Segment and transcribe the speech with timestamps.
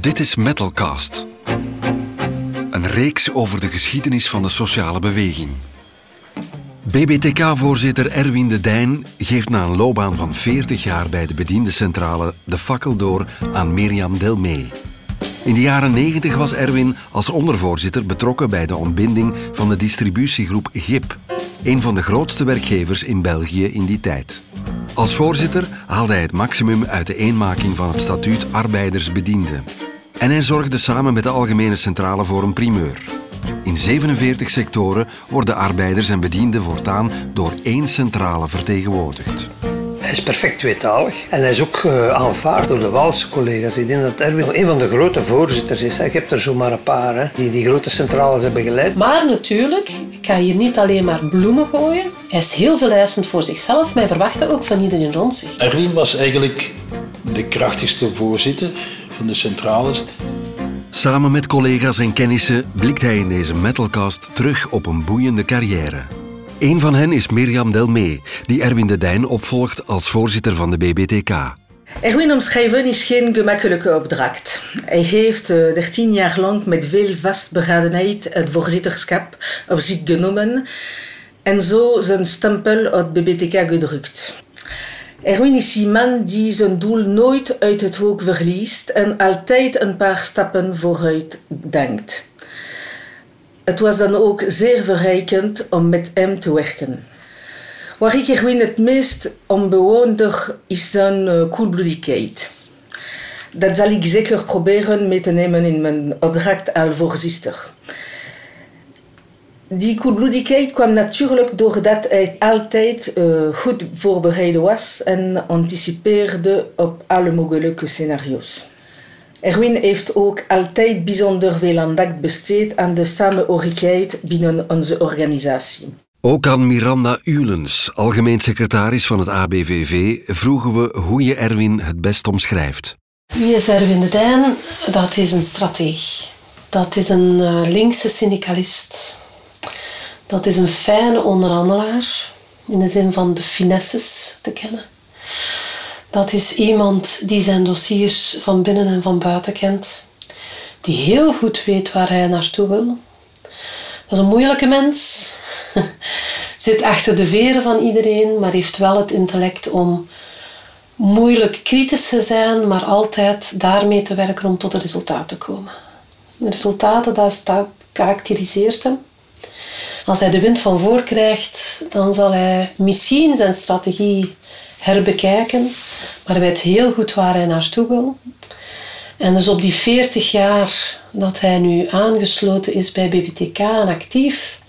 [0.00, 1.26] Dit is Metalcast.
[2.70, 5.50] Een reeks over de geschiedenis van de sociale beweging.
[6.82, 12.58] BBTK-voorzitter Erwin de Dijn geeft na een loopbaan van 40 jaar bij de bediendencentrale de
[12.58, 14.70] fakkel door aan Mirjam Delmee.
[15.44, 20.68] In de jaren 90 was Erwin als ondervoorzitter betrokken bij de ontbinding van de distributiegroep
[20.72, 21.16] GIP,
[21.62, 24.42] een van de grootste werkgevers in België in die tijd.
[24.94, 29.62] Als voorzitter haalde hij het maximum uit de eenmaking van het statuut arbeidersbediende.
[30.18, 32.98] En hij zorgde samen met de Algemene Centrale voor een primeur.
[33.64, 39.48] In 47 sectoren worden arbeiders en bedienden voortaan door één centrale vertegenwoordigd.
[39.98, 43.76] Hij is perfect tweetalig en hij is ook uh, aanvaard door de Waalse collega's.
[43.78, 45.98] Ik denk dat Erwin een van de grote voorzitters is.
[45.98, 48.94] Ik heb er zomaar een paar hè, die die grote centrales hebben geleid.
[48.94, 52.04] Maar natuurlijk kan je niet alleen maar bloemen gooien.
[52.28, 55.56] Hij is heel veel eisend voor zichzelf, maar hij verwacht ook van iedereen rond zich.
[55.56, 56.72] Erwin was eigenlijk
[57.32, 58.70] de krachtigste voorzitter
[59.18, 60.04] van de centrales.
[60.90, 66.02] Samen met collega's en kennissen blikt hij in deze metalcast terug op een boeiende carrière.
[66.58, 70.76] Een van hen is Mirjam Delmee, die Erwin de Dijn opvolgt als voorzitter van de
[70.76, 71.30] BBTK.
[72.00, 74.64] Erwin omschrijven is geen gemakkelijke opdracht.
[74.84, 79.36] Hij heeft uh, 13 jaar lang met veel vastberadenheid het voorzitterschap
[79.68, 80.66] op zich genomen
[81.42, 84.42] en zo zijn stempel op BBTK gedrukt.
[85.28, 90.18] Erwin is iemand die zijn doel nooit uit het oog verliest en altijd een paar
[90.18, 92.24] stappen vooruit denkt.
[93.64, 97.04] Het was dan ook zeer verrijkend om met hem te werken.
[97.98, 102.50] Waar ik Erwin het meest om bewonder is zijn uh, koelbloedigheid.
[103.52, 107.70] Dat zal ik zeker proberen mee te nemen in mijn opdracht voorzitter.
[109.70, 113.24] Die koelbloedigheid kwam natuurlijk doordat hij altijd uh,
[113.54, 118.68] goed voorbereid was en anticipeerde op alle mogelijke scenario's.
[119.40, 125.94] Erwin heeft ook altijd bijzonder veel aandacht besteed aan de samenhorigheid binnen onze organisatie.
[126.20, 132.00] Ook aan Miranda Ulens, algemeen secretaris van het ABVV, vroegen we hoe je Erwin het
[132.00, 132.96] best omschrijft.
[133.34, 134.54] Wie is Erwin de Dijn?
[134.92, 136.30] Dat is een strateeg.
[136.68, 139.18] Dat is een uh, linkse syndicalist.
[140.28, 142.32] Dat is een fijne onderhandelaar,
[142.66, 144.82] in de zin van de finesses te kennen.
[146.10, 150.04] Dat is iemand die zijn dossiers van binnen en van buiten kent.
[150.80, 152.98] Die heel goed weet waar hij naartoe wil.
[153.42, 155.32] Dat is een moeilijke mens.
[156.56, 160.08] Zit achter de veren van iedereen, maar heeft wel het intellect om
[160.94, 165.72] moeilijk kritisch te zijn, maar altijd daarmee te werken om tot een resultaat te komen.
[166.36, 167.42] De resultaten, dat
[167.92, 169.06] karakteriseert hem.
[170.08, 174.34] Als hij de wind van voor krijgt, dan zal hij misschien zijn strategie
[174.78, 175.62] herbekijken,
[176.26, 178.16] maar hij weet heel goed waar hij naartoe wil.
[179.16, 184.60] En dus op die 40 jaar dat hij nu aangesloten is bij BBTK en actief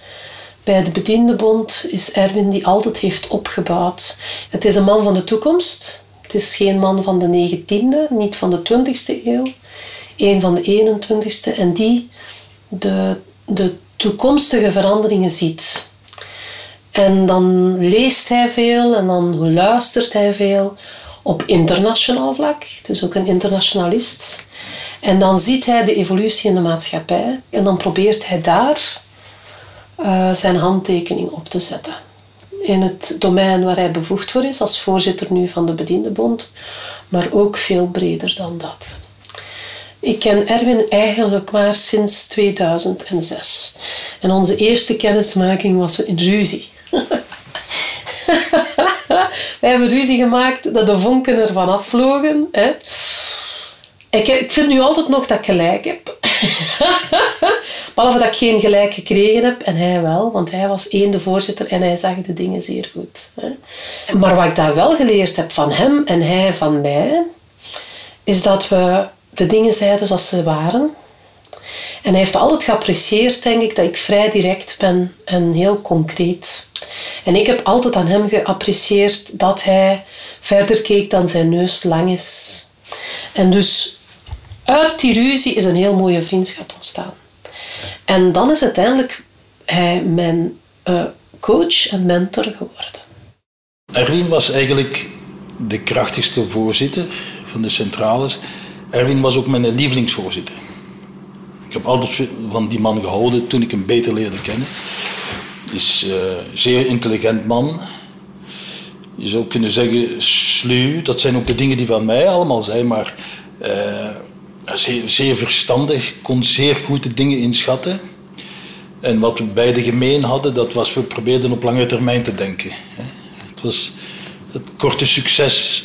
[0.64, 4.18] bij de Bediendenbond, is Erwin die altijd heeft opgebouwd.
[4.50, 6.06] Het is een man van de toekomst.
[6.22, 9.46] Het is geen man van de 19e, niet van de 20e eeuw.
[10.18, 12.10] Een van de 21ste en die
[12.68, 15.90] de, de toekomstige veranderingen ziet.
[16.92, 20.76] En dan leest hij veel en dan luistert hij veel
[21.22, 22.66] op internationaal vlak.
[22.84, 24.48] Dus ook een internationalist.
[25.02, 29.02] En dan ziet hij de evolutie in de maatschappij en dan probeert hij daar
[30.00, 31.94] uh, zijn handtekening op te zetten.
[32.62, 36.52] In het domein waar hij bevoegd voor is, als voorzitter nu van de Bediendenbond,
[37.10, 39.09] maar ook veel breder dan dat.
[40.00, 43.78] Ik ken Erwin eigenlijk maar sinds 2006.
[44.20, 46.70] En onze eerste kennismaking was in ruzie.
[49.60, 52.48] We hebben ruzie gemaakt dat de vonken ervan afvlogen.
[52.52, 52.72] Hè.
[54.10, 56.18] Ik, ik vind nu altijd nog dat ik gelijk heb.
[57.96, 61.20] Behalve dat ik geen gelijk gekregen heb en hij wel, want hij was één de
[61.20, 63.32] voorzitter en hij zag de dingen zeer goed.
[63.42, 63.48] Hè.
[64.18, 67.22] Maar wat ik daar wel geleerd heb van hem en hij van mij,
[68.24, 69.08] is dat we
[69.40, 70.90] de dingen zeiden zoals ze waren.
[72.02, 76.70] En hij heeft altijd geapprecieerd, denk ik, dat ik vrij direct ben en heel concreet.
[77.24, 80.04] En ik heb altijd aan hem geapprecieerd dat hij
[80.42, 82.68] verder keek dan zijn neus lang is.
[83.34, 83.98] En dus
[84.64, 87.14] uit die ruzie is een heel mooie vriendschap ontstaan.
[88.06, 89.24] En dan is uiteindelijk
[89.66, 90.60] hij mijn
[90.90, 91.04] uh,
[91.40, 93.02] coach en mentor geworden.
[93.94, 95.08] Erwin was eigenlijk
[95.58, 97.06] de krachtigste voorzitter
[97.44, 98.40] van de centrales.
[98.90, 100.56] Erwin was ook mijn lievelingsvoorzitter.
[101.68, 104.68] Ik heb altijd van die man gehouden toen ik hem beter leerde kennen.
[105.72, 106.14] Is uh,
[106.54, 107.80] zeer intelligent man.
[109.16, 111.02] Je zou kunnen zeggen sluw.
[111.02, 112.88] Dat zijn ook de dingen die van mij allemaal zijn.
[112.88, 113.14] Maar
[113.62, 114.08] uh,
[114.74, 118.00] zeer, zeer verstandig, kon zeer goed de dingen inschatten.
[119.00, 122.72] En wat we beide gemeen hadden, dat was we probeerden op lange termijn te denken.
[123.54, 123.92] Het, was,
[124.52, 125.84] het korte succes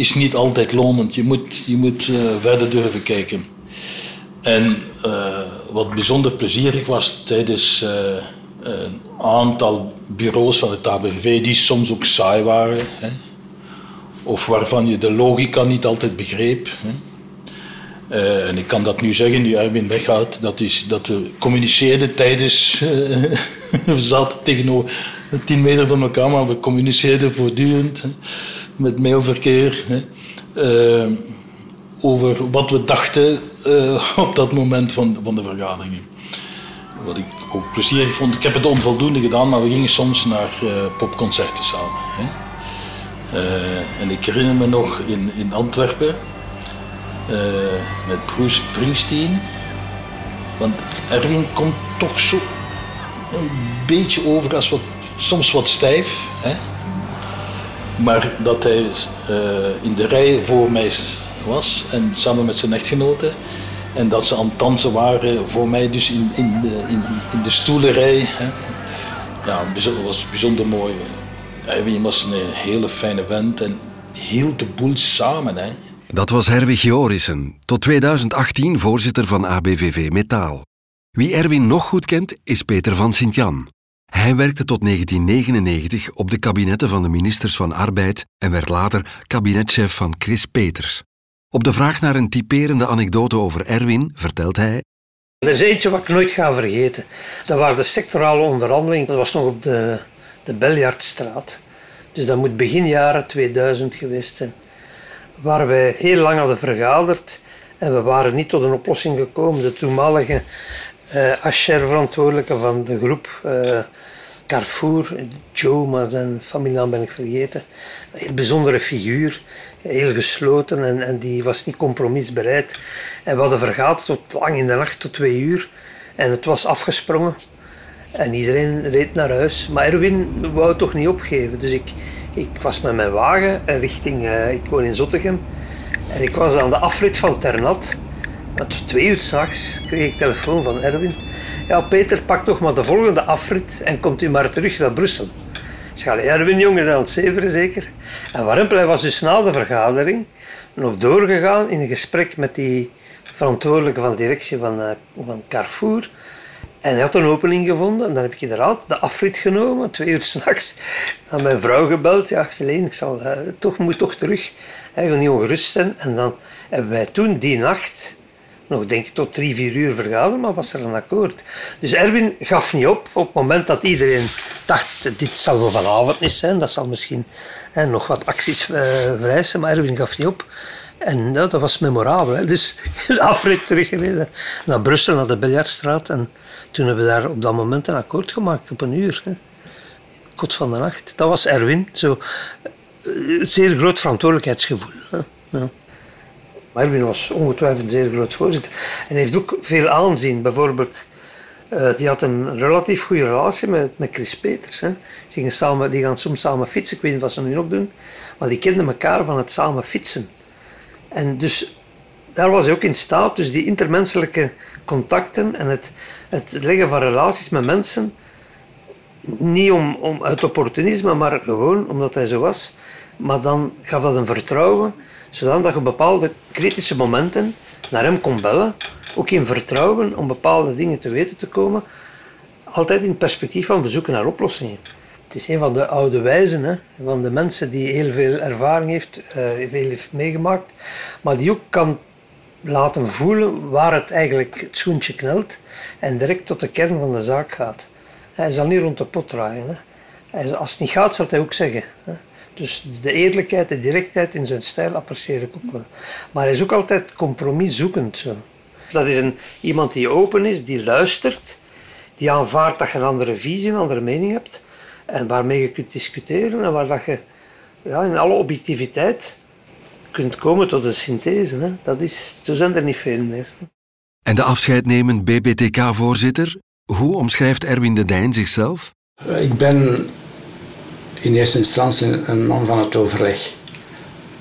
[0.00, 1.14] is niet altijd lonend.
[1.14, 3.46] Je moet, je moet uh, verder durven kijken.
[4.40, 4.76] En
[5.06, 5.38] uh,
[5.70, 7.84] wat bijzonder plezierig was tijdens
[8.60, 12.78] een aantal bureaus van het ABV, die soms ook saai waren.
[12.98, 13.08] Hè,
[14.22, 16.68] of waarvan je de logica niet altijd begreep.
[16.78, 16.90] Hè.
[18.46, 22.80] En ik kan dat nu zeggen, nu Erwin weggaat, dat is dat we communiceerden tijdens.
[22.82, 22.88] Uh,
[23.94, 24.90] we zaten tegenover
[25.44, 28.02] tien meter van elkaar, maar we communiceerden voortdurend
[28.80, 30.04] met mailverkeer hè,
[31.04, 31.12] uh,
[32.00, 33.38] over wat we dachten
[34.16, 36.06] op dat moment van, van de vergaderingen.
[37.04, 38.34] Wat ik ook plezierig vond.
[38.34, 40.50] Ik heb het onvoldoende gedaan, maar we gingen soms naar
[40.98, 42.00] popconcerten samen.
[42.18, 42.28] Hè.
[44.00, 46.14] en ik herinner me nog in, in Antwerpen
[48.08, 49.40] met Bruce Springsteen.
[50.58, 50.74] Want
[51.10, 52.38] Erwin komt toch zo
[53.32, 53.50] een
[53.86, 54.80] beetje over als wat,
[55.16, 56.28] soms wat stijf.
[56.42, 56.54] Hè?
[58.02, 59.36] Maar dat hij uh,
[59.82, 60.92] in de rij voor mij
[61.46, 63.32] was en samen met zijn echtgenote.
[63.94, 66.84] En dat ze aan het dansen waren voor mij dus in, in, de,
[67.32, 68.22] in, de stoelerij.
[68.26, 68.48] Hè?
[69.46, 70.94] Ja, dat was bijzonder mooi.
[71.66, 73.78] Erwin was een hele fijne vent en
[74.12, 75.56] hield de boel samen.
[75.56, 75.70] Hè?
[76.06, 80.62] Dat was Herwig Jorissen, tot 2018 voorzitter van ABVV Metaal.
[81.10, 83.68] Wie Erwin nog goed kent, is Peter van Sint-Jan.
[84.10, 89.20] Hij werkte tot 1999 op de kabinetten van de ministers van Arbeid en werd later
[89.26, 91.02] kabinetchef van Chris Peters.
[91.48, 94.82] Op de vraag naar een typerende anekdote over Erwin vertelt hij
[95.38, 97.04] er is eentje wat ik nooit ga vergeten.
[97.46, 99.06] Dat waren de sectorale onderhandelingen.
[99.06, 99.98] Dat was nog op de,
[100.42, 101.60] de Beljaardstraat.
[102.12, 104.52] Dus dat moet begin jaren 2000 geweest zijn
[105.34, 107.40] waar wij heel lang hadden vergaderd
[107.78, 109.62] en we waren niet tot een oplossing gekomen.
[109.62, 110.42] De toenmalige
[111.14, 111.52] uh,
[111.88, 113.78] verantwoordelijke van de groep uh,
[114.50, 115.14] Carrefour,
[115.52, 117.62] Joe, maar zijn familienaam ben ik vergeten.
[118.12, 119.40] Een heel bijzondere figuur,
[119.82, 122.80] heel gesloten en, en die was niet compromisbereid.
[123.24, 125.68] En we hadden vergaderd tot lang in de nacht, tot twee uur.
[126.14, 127.34] En het was afgesprongen.
[128.12, 129.68] En iedereen reed naar huis.
[129.68, 131.58] Maar Erwin wou toch niet opgeven.
[131.58, 131.92] Dus ik,
[132.34, 135.40] ik was met mijn wagen richting, uh, ik woon in Zottegem,
[136.12, 137.98] en ik was aan de afrit van Ternat.
[138.54, 141.14] Tot twee uur s'nachts kreeg ik telefoon van Erwin.
[141.70, 145.28] Ja, Peter, pak toch maar de volgende afrit en komt u maar terug naar Brussel.
[145.92, 147.90] Zei, Erwin, jongens, aan het zeveren zeker.
[148.32, 150.24] En Warempel was dus na de vergadering
[150.74, 152.90] nog doorgegaan in een gesprek met die
[153.22, 154.90] verantwoordelijke van de directie van, uh,
[155.26, 156.10] van Carrefour.
[156.80, 160.08] En hij had een opening gevonden en dan heb ik inderdaad de afrit genomen, twee
[160.08, 160.76] uur s'nachts.
[161.28, 164.52] Aan mijn vrouw gebeld, ja, Geleen, ik zal, uh, toch, moet toch terug.
[164.92, 165.94] Hij wil niet ongerust zijn.
[165.98, 166.34] En dan
[166.68, 168.18] hebben wij toen die nacht
[168.70, 171.42] nog denk ik tot drie, vier uur vergaderd, maar was er een akkoord.
[171.78, 174.26] Dus Erwin gaf niet op op het moment dat iedereen
[174.64, 177.24] dacht, dit zal vanavond niet zijn, dat zal misschien
[177.72, 178.80] hè, nog wat acties uh,
[179.18, 180.44] vereisen, maar Erwin gaf niet op.
[180.98, 182.34] En dat was memorabel.
[182.34, 182.44] Hè.
[182.44, 182.74] Dus
[183.06, 184.28] de afrit teruggereden
[184.64, 186.08] naar Brussel, naar de Biljartstraat.
[186.08, 186.30] En
[186.70, 189.22] toen hebben we daar op dat moment een akkoord gemaakt op een uur.
[189.24, 189.32] Hè.
[190.48, 191.12] Van de nacht.
[191.16, 191.88] Dat was Erwin.
[191.92, 192.18] Zo,
[193.02, 194.92] eh, zeer groot verantwoordelijkheidsgevoel.
[195.10, 195.18] Hè.
[195.50, 195.68] Ja.
[196.72, 198.72] Maar Erwin was ongetwijfeld een zeer groot voorzitter.
[199.08, 200.42] En heeft ook veel aanzien.
[200.42, 201.06] Bijvoorbeeld,
[201.68, 204.80] uh, die had een relatief goede relatie met, met Chris Peters.
[204.80, 204.90] Hè.
[205.28, 206.96] Die, samen, die gaan soms samen fietsen.
[206.96, 207.90] Ik weet niet wat ze nu nog doen.
[208.38, 210.28] Maar die kenden elkaar van het samen fietsen.
[211.08, 211.78] En dus
[212.32, 213.36] daar was hij ook in staat.
[213.36, 214.50] Dus die intermenselijke
[214.84, 215.92] contacten en het,
[216.28, 218.14] het leggen van relaties met mensen.
[219.20, 222.74] Niet om, om uit opportunisme, maar gewoon omdat hij zo was.
[223.16, 224.94] Maar dan gaf dat een vertrouwen,
[225.30, 227.54] zodat je bepaalde kritische momenten
[227.90, 228.74] naar hem kon bellen.
[229.14, 231.82] Ook in vertrouwen om bepaalde dingen te weten te komen.
[232.64, 234.78] Altijd in het perspectief van bezoeken naar oplossingen.
[235.24, 238.90] Het is een van de oude wijzen, hè, van de mensen die heel veel ervaring
[238.90, 239.32] heeft, uh,
[239.70, 240.72] veel heeft meegemaakt,
[241.20, 241.98] maar die ook kan
[242.60, 245.58] laten voelen waar het eigenlijk het schoentje knelt
[245.98, 247.88] en direct tot de kern van de zaak gaat.
[248.34, 249.78] Hij zal niet rond de pot draaien.
[250.30, 250.56] Hè.
[250.56, 251.82] als het niet gaat, zal hij ook zeggen.
[252.04, 252.12] Hè.
[252.60, 255.84] Dus de eerlijkheid, de directheid in zijn stijl apprecieer ik ook wel.
[256.30, 258.18] Maar hij is ook altijd compromiszoekend.
[258.18, 258.36] Zo.
[258.88, 261.58] Dat is een, iemand die open is, die luistert,
[262.14, 264.64] die aanvaardt dat je een andere visie, een andere mening hebt
[265.06, 267.18] en waarmee je kunt discussiëren en waar dat je
[267.82, 269.38] ja, in alle objectiviteit
[270.10, 271.58] kunt komen tot een synthese.
[271.58, 271.72] Hè.
[271.82, 273.52] Dat is, zo zijn er niet veel meer.
[274.22, 276.56] En de afscheidnemend BBTK-voorzitter,
[276.92, 278.94] hoe omschrijft Erwin de Dijn zichzelf?
[279.38, 280.08] Ik ben
[281.20, 283.52] in eerste instantie een man van het overleg.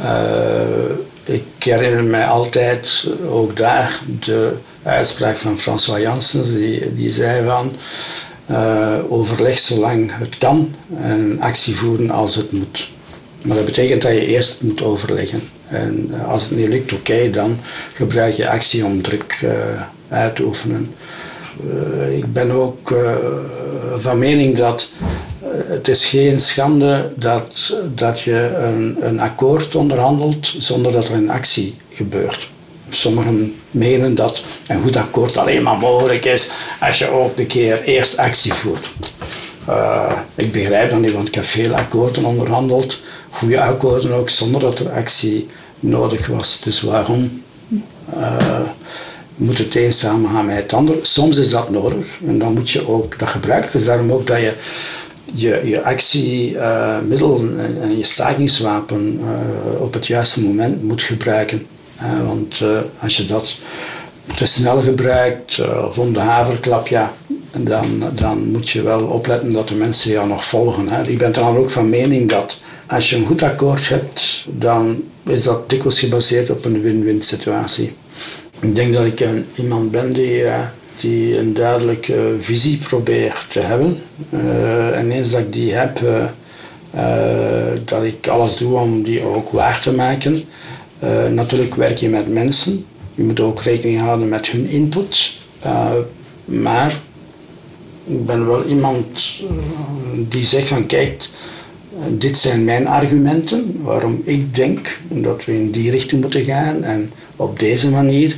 [0.02, 0.08] Uh,
[1.24, 7.72] ik herinner mij altijd ook daar de uitspraak van François Janssens, die, die zei van
[8.52, 12.90] uh, overleg zolang het kan en actie voeren als het moet.
[13.46, 15.42] Maar dat betekent dat je eerst moet overleggen.
[15.68, 17.60] En eh, als het niet lukt, oké, dan
[17.94, 19.46] gebruik je actie om druk
[20.10, 20.94] uit te oefenen.
[22.12, 22.94] Ik ben ook
[23.98, 24.90] van mening dat
[25.68, 31.30] het is geen schande dat, dat je een, een akkoord onderhandelt zonder dat er een
[31.30, 32.50] actie gebeurt.
[32.90, 36.50] Sommigen menen dat een goed akkoord alleen maar mogelijk is
[36.80, 38.90] als je ook een keer eerst actie voert.
[39.70, 43.00] Uh, ik begrijp dat niet, want ik heb veel akkoorden onderhandeld,
[43.30, 45.48] goede akkoorden ook, zonder dat er actie
[45.80, 46.60] nodig was.
[46.64, 47.44] Dus waarom
[48.18, 48.60] uh,
[49.36, 50.96] moet het een samengaan met het ander?
[51.02, 53.70] Soms is dat nodig en dan moet je ook dat gebruiken.
[53.72, 54.54] Dus daarom ook dat je
[55.34, 59.20] je, je actiemiddel uh, en je stakingswapen
[59.80, 61.68] op het juiste moment moet gebruiken
[62.26, 63.58] want eh, als je dat
[64.36, 67.14] te snel gebruikt of om de haverklap, ja,
[67.58, 70.90] dan, dan moet je wel opletten dat de mensen jou nog volgen.
[70.90, 71.04] Hè.
[71.08, 75.44] Ik ben dan ook van mening dat als je een goed akkoord hebt, dan is
[75.44, 77.94] dat dikwijls gebaseerd op een win-win situatie.
[78.60, 80.44] Ik denk dat ik een, iemand ben die,
[81.00, 83.98] die een duidelijke visie probeert te hebben.
[84.94, 86.00] en eens dat ik die heb,
[87.86, 90.44] dat ik alles doe om die ook waar te maken.
[91.34, 92.86] Natuurlijk werk je met mensen.
[93.16, 95.32] Je moet ook rekening houden met hun input.
[96.46, 97.00] Maar
[98.06, 99.42] ik ben wel iemand
[100.30, 101.30] die zegt van kijk,
[102.08, 107.12] dit zijn mijn argumenten waarom ik denk dat we in die richting moeten gaan en
[107.36, 108.38] op deze manier.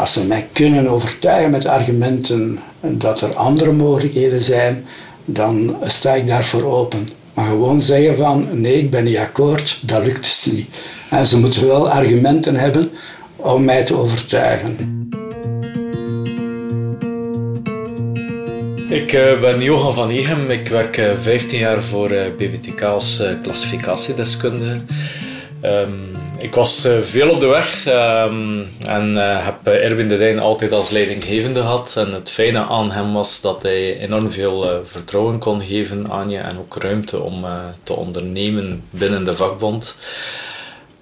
[0.00, 4.84] Als ze mij kunnen overtuigen met argumenten dat er andere mogelijkheden zijn,
[5.24, 7.08] dan sta ik daarvoor open.
[7.34, 10.68] Maar gewoon zeggen van nee, ik ben niet akkoord, dat lukt dus niet.
[11.10, 12.90] En ze moeten wel argumenten hebben
[13.36, 15.08] om mij te overtuigen.
[18.88, 20.50] Ik uh, ben Johan van Egem.
[20.50, 24.80] Ik werk uh, eh, 15 jaar voor eh, BBTK als klassificatiedeskundige.
[25.62, 26.09] Um,
[26.40, 31.60] ik was veel op de weg um, en heb Erwin de Dijn altijd als leidinggevende
[31.60, 31.94] gehad.
[31.96, 36.38] En het fijne aan hem was dat hij enorm veel vertrouwen kon geven aan je
[36.38, 37.44] en ook ruimte om
[37.82, 39.96] te ondernemen binnen de vakbond.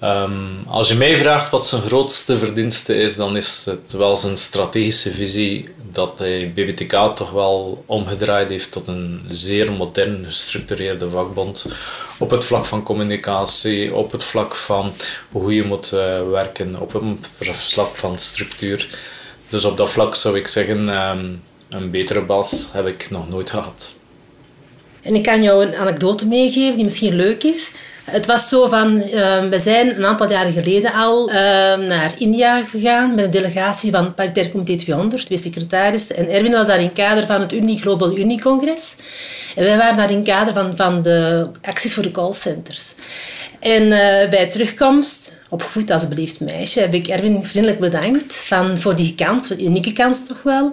[0.03, 4.37] Um, als je mij vraagt wat zijn grootste verdienste is, dan is het wel zijn
[4.37, 11.67] strategische visie dat hij BBTK toch wel omgedraaid heeft tot een zeer modern gestructureerde vakbond.
[12.19, 14.93] Op het vlak van communicatie, op het vlak van
[15.33, 18.99] hoe je moet uh, werken, op het vlak van structuur.
[19.49, 23.51] Dus op dat vlak zou ik zeggen, um, een betere baas heb ik nog nooit
[23.51, 23.95] gehad.
[25.03, 27.73] En ik kan jou een anekdote meegeven die misschien leuk is.
[28.11, 31.35] Het was zo van, uh, we zijn een aantal jaren geleden al uh,
[31.77, 36.17] naar India gegaan met een delegatie van Paritair Comité 200, twee secretarissen.
[36.17, 38.97] En Erwin was daar in kader van het Uni Global Unie-congres.
[39.57, 42.95] En wij waren daar in kader van, van de acties voor de callcenters.
[43.61, 43.91] En uh,
[44.31, 49.49] bij terugkomst, opgevoed als beleefd meisje, heb ik Erwin vriendelijk bedankt van, voor die kans,
[49.49, 50.73] die unieke kans toch wel.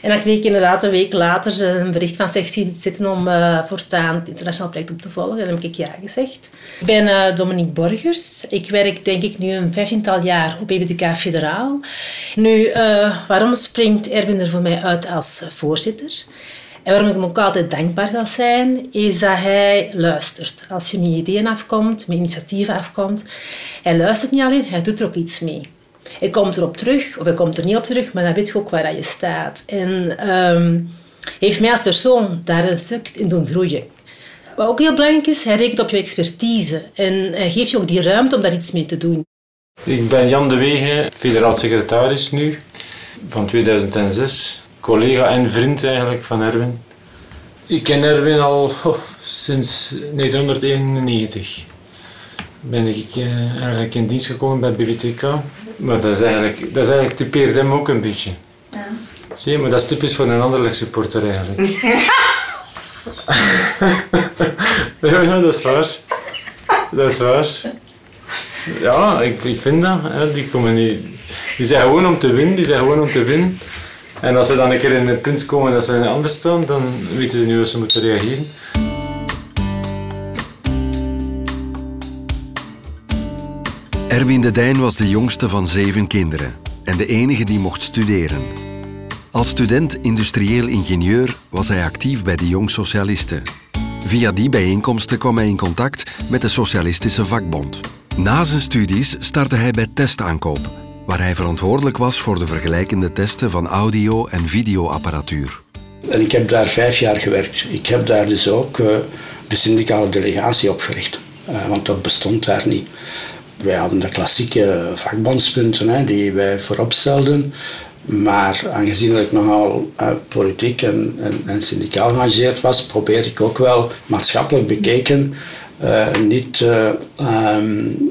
[0.00, 3.64] En dan kreeg ik inderdaad een week later een bericht van sectie zitten om uh,
[3.64, 5.38] voortaan het internationaal project op te volgen.
[5.38, 6.50] En dan heb ik ja gezegd.
[6.80, 8.46] Ik ben uh, Dominique Borgers.
[8.48, 11.80] Ik werk denk ik nu een vijftiental jaar op BBTK Federaal.
[12.34, 16.24] Nu, uh, waarom springt Erwin er voor mij uit als voorzitter?
[16.82, 20.64] En waarom ik hem ook altijd dankbaar ga zijn, is dat hij luistert.
[20.70, 23.24] Als je met ideeën afkomt, met initiatieven afkomt,
[23.82, 25.68] hij luistert niet alleen, hij doet er ook iets mee.
[26.18, 28.58] Hij komt erop terug, of hij komt er niet op terug, maar dan weet je
[28.58, 29.62] ook waar je staat.
[29.66, 30.90] En um,
[31.38, 33.84] heeft mij als persoon daar een stuk in doen groeien.
[34.56, 37.88] Wat ook heel belangrijk is, hij rekent op je expertise en hij geeft je ook
[37.88, 39.26] die ruimte om daar iets mee te doen.
[39.84, 42.58] Ik ben Jan de Wegen, federaal secretaris nu,
[43.28, 44.62] van 2006.
[44.80, 46.78] Collega en vriend eigenlijk van Erwin.
[47.66, 51.64] Ik ken Erwin al oh, sinds 1991
[52.60, 55.22] ben ik uh, eigenlijk in dienst gekomen bij BVTK.
[55.80, 58.30] Maar dat is eigenlijk, dat is eigenlijk typeert hem ook een beetje.
[58.70, 58.86] Ja.
[59.34, 61.68] Zie je, maar dat is typisch voor een ander supporter eigenlijk.
[65.00, 65.88] ja, dat is waar.
[66.90, 67.48] Dat is waar.
[68.80, 69.98] Ja, ik, ik vind dat.
[70.02, 70.32] Hè.
[70.32, 70.98] Die, komen niet,
[71.56, 73.58] die zijn gewoon om te winnen, die zijn gewoon om te winnen.
[74.20, 76.92] En als ze dan een keer in een punt komen dat ze anders staan, dan
[77.16, 78.46] weten ze niet hoe ze moeten reageren.
[84.10, 88.42] Erwin de Dijn was de jongste van zeven kinderen en de enige die mocht studeren.
[89.30, 93.42] Als student industrieel ingenieur was hij actief bij de Jong Socialisten.
[94.04, 97.80] Via die bijeenkomsten kwam hij in contact met de Socialistische Vakbond.
[98.16, 100.70] Na zijn studies startte hij bij Testaankoop,
[101.06, 105.60] waar hij verantwoordelijk was voor de vergelijkende testen van audio- en videoapparatuur.
[106.08, 107.66] En ik heb daar vijf jaar gewerkt.
[107.70, 108.86] Ik heb daar dus ook uh,
[109.48, 112.88] de syndicale delegatie opgericht, uh, want dat bestond daar niet.
[113.62, 117.52] Wij hadden de klassieke vakbondspunten hè, die wij voorop stelden.
[118.04, 123.58] Maar aangezien ik nogal uh, politiek en, en, en syndicaal geëngageerd was, probeerde ik ook
[123.58, 125.34] wel maatschappelijk bekeken
[125.84, 126.88] uh, niet uh,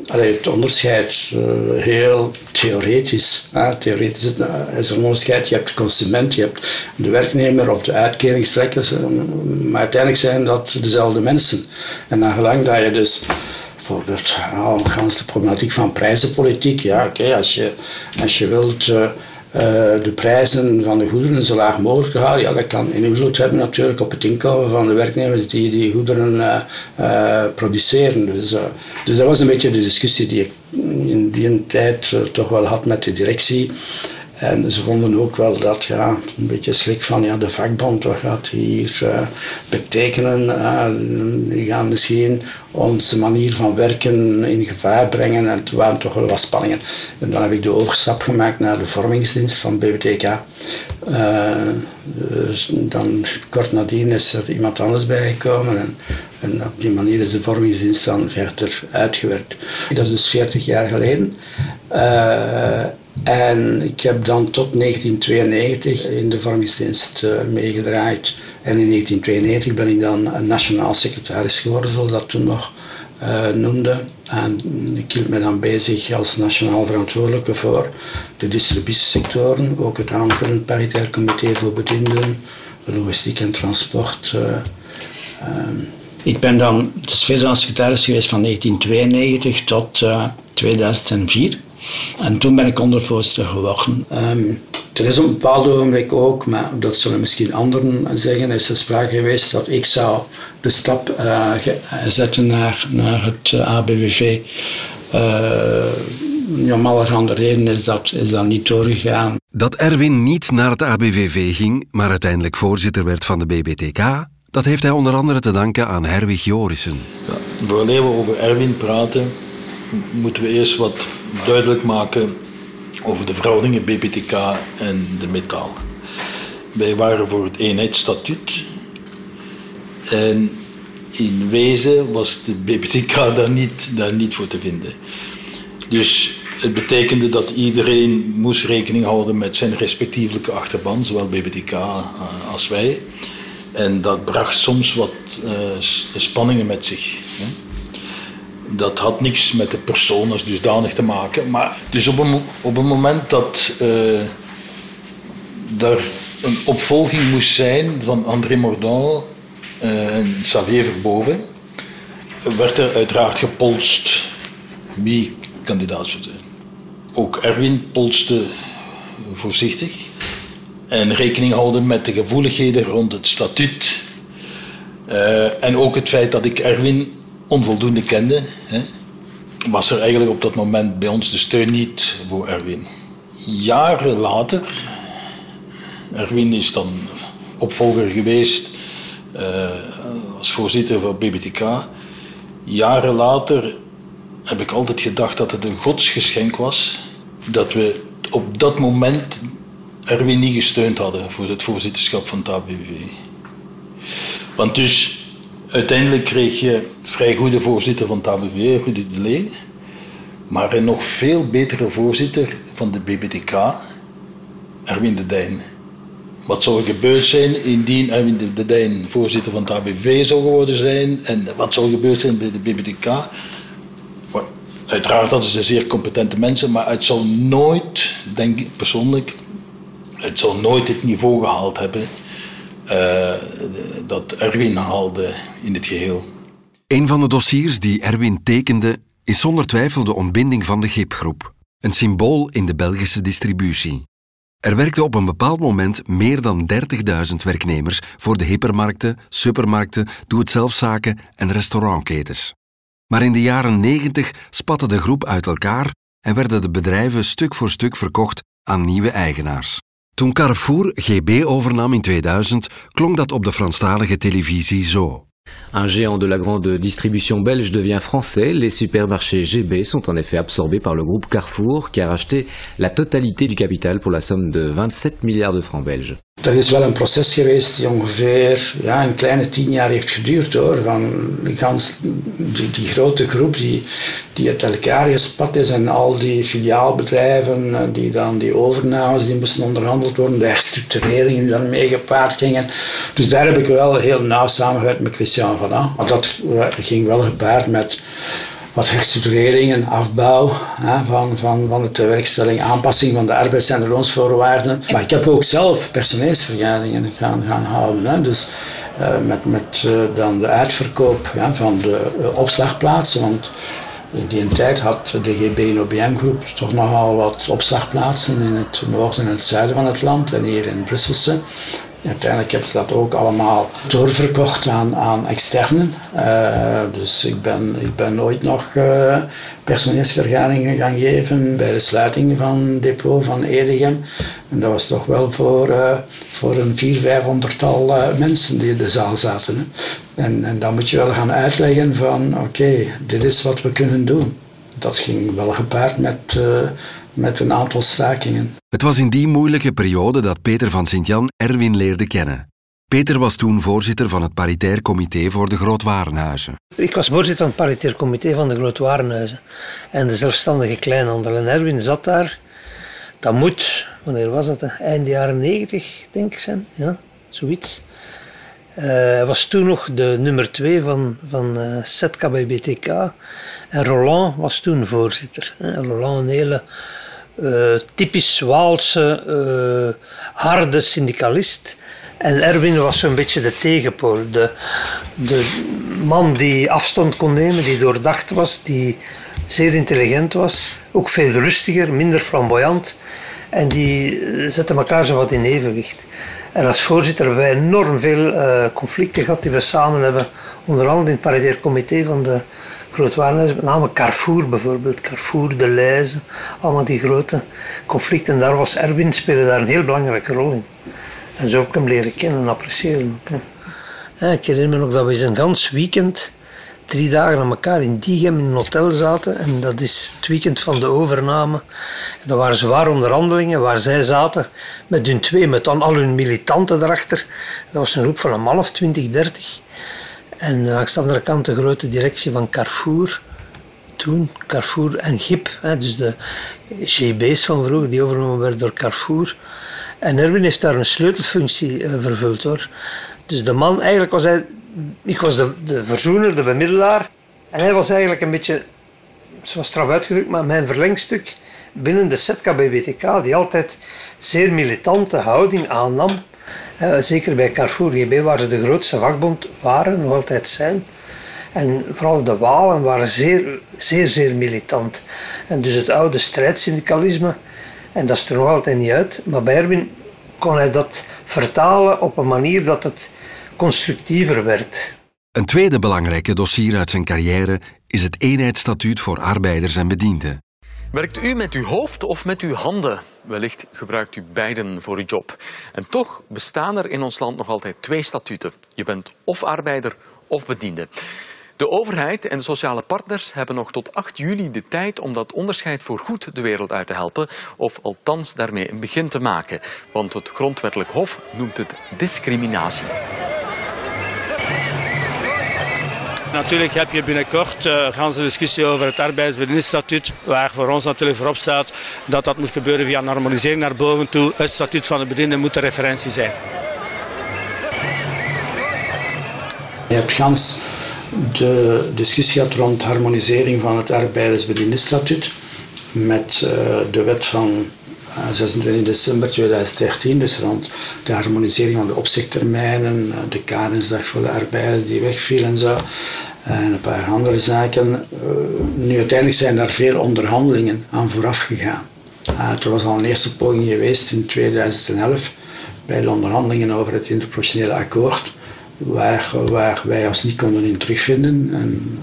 [0.08, 1.36] het onderscheid
[1.76, 3.50] heel theoretisch.
[3.80, 4.34] theoretisch
[4.78, 5.50] is er een onderscheid.
[5.50, 8.94] Je hebt de consument, je hebt de werknemer of de uitkeringstrekkers.
[9.62, 11.66] maar uiteindelijk zijn dat dezelfde mensen.
[12.08, 13.22] En naar gelang dat je dus
[13.90, 16.80] bijvoorbeeld oh, de problematiek van prijzenpolitiek.
[16.80, 17.72] Ja, oké, als, je,
[18.22, 19.10] als je wilt uh,
[20.04, 24.00] de prijzen van de goederen zo laag mogelijk houden, ja, dat kan invloed hebben natuurlijk
[24.00, 26.66] op het inkomen van de werknemers die die goederen
[27.00, 28.26] uh, produceren.
[28.26, 28.56] Dus,
[29.06, 30.52] dus dat was een beetje de discussie die ik
[31.06, 33.72] in die tijd toch wel had met de directie.
[34.40, 38.20] En ze vonden ook wel dat, ja, een beetje schrik van, ja, de vakbond, wat
[38.20, 39.20] gaat hier uh,
[39.70, 40.46] betekenen?
[40.46, 40.86] Uh,
[41.50, 42.42] die gaan misschien
[42.72, 45.50] onze manier van werken in gevaar brengen.
[45.50, 46.80] En het waren toch wel wat spanningen.
[47.20, 50.24] En dan heb ik de overstap gemaakt naar de vormingsdienst van BBTK.
[50.24, 51.56] Eh,
[52.14, 55.78] dus dan kort nadien is er iemand anders bijgekomen.
[55.78, 55.98] En,
[56.40, 59.56] en op die manier is de vormingsdienst dan verder uitgewerkt.
[59.94, 61.34] Dat is dus 40 jaar geleden.
[63.24, 68.36] En ik heb dan tot 1992 in de vormingsdienst uh, meegedraaid.
[68.62, 72.72] En in 1992 ben ik dan een nationaal secretaris geworden, zoals dat toen nog
[73.22, 74.04] uh, noemde.
[74.26, 74.60] En
[74.98, 77.90] ik hield me dan bezig als nationaal verantwoordelijke voor
[78.38, 82.40] de distributiesectoren, ook het aanvullend paritair comité voor bedienden,
[82.84, 84.34] logistiek en transport.
[84.36, 84.58] Uh,
[86.24, 90.04] ik ben dan de federaal secretaris geweest van 1992 tot
[90.54, 91.58] 2004.
[92.22, 94.06] En toen ben ik ondervoorzitter geworden.
[94.14, 94.62] Um,
[94.94, 98.78] er is op een bepaald ogenblik ook, maar dat zullen misschien anderen zeggen, is er
[98.78, 100.22] sprake geweest dat ik zou
[100.62, 101.52] de stap uh,
[102.08, 104.40] zetten naar, naar het uh, ABVV.
[105.14, 109.36] Uh, om allerhande redenen is dat, is dat niet doorgegaan.
[109.52, 114.66] Dat Erwin niet naar het ABVV ging, maar uiteindelijk voorzitter werd van de BBTK, dat
[114.66, 116.98] heeft hij onder andere te danken aan Herwig Jorissen.
[117.28, 119.32] Ja, voordat we over Erwin praten,
[120.12, 121.08] moeten we eerst wat
[121.46, 122.38] duidelijk maken
[123.04, 124.32] over de verhoudingen BBTK
[124.78, 125.74] en de metaal.
[126.72, 128.64] Wij waren voor het eenheidsstatuut
[130.10, 130.52] en
[131.12, 134.94] in wezen was de BBTK daar niet, daar niet voor te vinden.
[135.90, 142.06] Dus het betekende dat iedereen moest rekening houden met zijn respectievelijke achterban, zowel BBTK eh,
[142.52, 143.02] als wij.
[143.72, 145.14] En dat bracht soms wat
[145.44, 145.52] uh,
[146.16, 147.20] spanningen met zich.
[147.38, 147.69] Hè
[148.70, 151.50] dat had niks met de persoon als dusdanig te maken.
[151.50, 154.20] Maar dus op een, op een moment dat uh,
[155.80, 156.00] er
[156.42, 159.24] een opvolging moest zijn van André Mordaunt
[159.84, 161.46] uh, en Xavier Verboven,
[162.58, 164.24] werd er uiteraard gepolst
[164.94, 166.38] wie kandidaat zou zijn.
[167.14, 168.42] Ook Erwin polste
[169.34, 169.92] voorzichtig
[170.88, 174.02] en rekening houden met de gevoeligheden rond het statuut.
[175.10, 177.19] Uh, en ook het feit dat ik Erwin
[177.50, 178.82] onvoldoende kende, hè,
[179.70, 182.88] was er eigenlijk op dat moment bij ons de steun niet voor Erwin.
[183.46, 184.62] Jaren later,
[186.14, 186.88] Erwin is dan
[187.58, 188.70] opvolger geweest
[189.36, 189.70] uh,
[190.38, 191.62] als voorzitter van BBTK.
[192.64, 193.76] Jaren later
[194.44, 197.00] heb ik altijd gedacht dat het een godsgeschenk was
[197.46, 199.40] dat we op dat moment
[200.04, 202.90] Erwin niet gesteund hadden voor het voorzitterschap van het ABV.
[204.56, 205.20] Want dus
[205.72, 209.52] Uiteindelijk kreeg je vrij goede voorzitter van het ABV, Rudy de Lee,
[210.48, 213.54] maar een nog veel betere voorzitter van de BBTK,
[214.84, 215.62] Erwin de Dijn.
[216.46, 220.78] Wat zou er gebeurd zijn indien Erwin de Dijn voorzitter van het ABV zou geworden
[220.78, 223.08] zijn en wat zou er gebeurd zijn bij de BBTK?
[224.88, 229.36] Uiteraard hadden ze zeer competente mensen, maar het zou nooit, denk ik persoonlijk,
[230.14, 232.02] het zou nooit het niveau gehaald hebben
[232.92, 233.34] uh,
[234.08, 236.26] dat Erwin haalde in het geheel.
[236.88, 241.54] Een van de dossiers die Erwin tekende is zonder twijfel de ontbinding van de GIP-groep,
[241.80, 244.04] een symbool in de Belgische distributie.
[244.60, 251.20] Er werkten op een bepaald moment meer dan 30.000 werknemers voor de hypermarkten, supermarkten, doe-het-zelfzaken
[251.36, 252.54] en restaurantketens.
[253.08, 257.56] Maar in de jaren 90 spatte de groep uit elkaar en werden de bedrijven stuk
[257.56, 259.80] voor stuk verkocht aan nieuwe eigenaars.
[260.28, 265.26] Carrefour GB overnam in 2000, klonk dat op de Franstalige televisie zo.
[265.74, 268.54] Un géant de la grande distribution belge devient français.
[268.54, 272.90] Les supermarchés GB sont en effet absorbés par le groupe Carrefour qui a racheté la
[272.90, 276.18] totalité du capital pour la somme de 27 milliards de francs belges.
[276.42, 280.54] Er is wel een proces geweest die ongeveer ja, een kleine tien jaar heeft geduurd
[280.54, 280.82] hoor.
[280.82, 281.12] Van
[281.56, 281.94] gans,
[282.36, 283.84] die, die grote groep die,
[284.34, 289.64] die uit elkaar is en al die filiaalbedrijven eh, die dan die overnames die moesten
[289.64, 292.68] onderhandeld worden, de herstructureringen die dan mee gepaard gingen.
[293.14, 296.30] Dus daar heb ik wel heel nauw samengewerkt met Christian van Maar dat
[296.80, 297.98] ging wel gepaard met
[298.80, 303.88] wat herstructureringen, afbouw hè, van, van, van de werkstelling, aanpassing van de arbeids- en de
[303.88, 304.84] loonsvoorwaarden.
[304.92, 308.06] Maar ik heb ook zelf personeelsvergaderingen gaan, gaan houden.
[308.06, 308.22] Hè.
[308.22, 308.48] Dus
[309.00, 313.22] uh, met, met uh, dan de uitverkoop ja, van de uh, opslagplaatsen.
[313.22, 313.50] Want
[314.12, 319.26] in die tijd had de GB OBM groep toch nogal wat opslagplaatsen in het noorden
[319.26, 321.40] en het zuiden van het land en hier in Brusselse.
[322.06, 325.94] Uiteindelijk heb ik dat ook allemaal doorverkocht aan, aan externen.
[326.16, 329.18] Uh, dus ik ben, ik ben nooit nog uh,
[329.64, 334.04] personeelsvergaderingen gaan geven bij de sluiting van het depot van Edegem.
[334.50, 335.98] En dat was toch wel voor, uh,
[336.30, 339.72] voor een 400, 500 tal mensen die in de zaal zaten.
[340.16, 344.06] En, en dan moet je wel gaan uitleggen van oké, dit is wat we kunnen
[344.06, 344.38] doen.
[344.78, 346.40] Dat ging wel gepaard met
[347.14, 348.56] met een aantal stakingen.
[348.70, 352.48] Het was in die moeilijke periode dat Peter van Sint-Jan Erwin leerde kennen.
[352.88, 356.56] Peter was toen voorzitter van het paritair comité voor de grootwarenhuizen.
[356.76, 359.40] Ik was voorzitter van het paritair comité van de grootwarenhuizen
[359.92, 361.36] en de zelfstandige kleinhandel.
[361.36, 362.40] En Erwin zat daar.
[363.20, 364.64] Dat moet, wanneer was dat?
[364.64, 366.68] Eind jaren negentig, denk ik zijn.
[366.76, 366.98] Ja,
[367.30, 367.82] zoiets.
[368.76, 372.88] Uh, hij was toen nog de nummer twee van, van uh, Setka bij BTK.
[373.70, 375.56] En Roland was toen voorzitter.
[375.60, 376.64] Roland, een hele
[377.42, 381.78] uh, typisch Waalse, uh, harde syndicalist.
[382.18, 384.18] En Erwin was zo'n beetje de tegenpool.
[384.32, 384.50] De,
[385.14, 385.46] de
[386.04, 388.98] man die afstand kon nemen, die doordacht was, die
[389.48, 390.72] zeer intelligent was.
[390.92, 392.96] Ook veel rustiger, minder flamboyant.
[393.50, 396.06] En die eh, zetten elkaar zo wat in evenwicht.
[396.52, 398.34] En als voorzitter hebben wij enorm veel
[398.74, 400.26] conflicten gehad die we samen hebben.
[400.66, 402.40] Onder andere in het paritair comité van de
[403.00, 406.20] met name Carrefour bijvoorbeeld, Carrefour, De Leize,
[406.60, 407.42] allemaal die grote
[407.86, 408.40] conflicten.
[408.40, 410.66] Daar was Erwin, speelde daar een heel belangrijke rol in.
[411.36, 413.22] En zo heb ik hem leren kennen en appreciëren.
[414.18, 416.32] Ja, ik herinner me nog dat we eens een gans weekend
[416.90, 419.38] drie dagen aan elkaar in Diegem in een hotel zaten.
[419.38, 421.62] En dat is het weekend van de overname.
[422.24, 424.46] Dat waren zware onderhandelingen waar zij zaten
[424.88, 427.26] met hun twee, met dan al hun militanten erachter.
[427.72, 429.60] Dat was een groep van een man of 20, 30.
[430.40, 433.22] En langs de andere kant de grote directie van Carrefour.
[433.96, 436.14] Toen Carrefour en GIP, hè, dus de
[436.84, 439.36] GB's van vroeger, die overgenomen werden door Carrefour.
[440.00, 442.70] En Erwin heeft daar een sleutelfunctie uh, vervuld hoor.
[443.26, 444.46] Dus de man, eigenlijk was hij,
[445.04, 447.10] ik was de, de verzoener, de bemiddelaar.
[447.50, 448.62] En hij was eigenlijk een beetje,
[449.42, 451.36] zoals straf uitgedrukt, maar mijn verlengstuk
[451.74, 453.78] binnen de ZK BBTK, die altijd
[454.18, 456.10] zeer militante houding aannam
[457.00, 460.84] zeker bij Carrefour GB, waar ze de grootste vakbond waren, nog altijd zijn.
[461.52, 465.04] En vooral de Walen waren zeer, zeer, zeer militant.
[465.48, 467.36] En dus het oude strijdsyndicalisme,
[467.92, 469.92] en dat is er nog altijd niet uit, maar bij Erwin
[470.38, 473.12] kon hij dat vertalen op een manier dat het
[473.56, 474.98] constructiever werd.
[475.32, 480.44] Een tweede belangrijke dossier uit zijn carrière is het eenheidsstatuut voor arbeiders en bedienden.
[480.92, 483.00] Werkt u met uw hoofd of met uw handen?
[483.22, 485.36] Wellicht gebruikt u beiden voor uw job.
[485.74, 488.52] En toch bestaan er in ons land nog altijd twee statuten.
[488.76, 489.96] Je bent of arbeider
[490.28, 490.88] of bediende.
[491.56, 495.34] De overheid en de sociale partners hebben nog tot 8 juli de tijd om dat
[495.34, 499.60] onderscheid voor goed de wereld uit te helpen, of althans daarmee een begin te maken.
[499.92, 502.88] Want het Grondwettelijk Hof noemt het discriminatie.
[506.34, 511.74] Natuurlijk heb je binnenkort uh, discussie over het arbeidsbedienststatuut, waar voor ons natuurlijk voorop staat
[512.06, 514.32] dat dat moet gebeuren via een harmonisering naar boven toe.
[514.36, 516.32] Het statuut van de bediende moet de referentie zijn.
[519.88, 520.60] Je hebt gans
[521.32, 525.32] de discussie gehad rond harmonisering van het arbeidersbediendenstatuut
[525.92, 526.52] met uh,
[526.92, 527.66] de wet van
[528.32, 530.70] 26 eh, december 2013, dus rond
[531.04, 535.78] de harmonisering van de opzichttermijnen, eh, de karensdag voor de arbeiders die wegviel en zo,
[536.44, 537.94] en een paar andere zaken.
[537.94, 538.30] Eh,
[538.76, 541.88] nu uiteindelijk zijn daar veel onderhandelingen aan vooraf gegaan.
[542.64, 545.34] er was al een eerste poging geweest in 2011
[545.86, 548.34] bij de onderhandelingen over het interprofessionele akkoord,
[548.78, 551.50] waar, waar wij ons niet konden in terugvinden.
[551.54, 552.00] En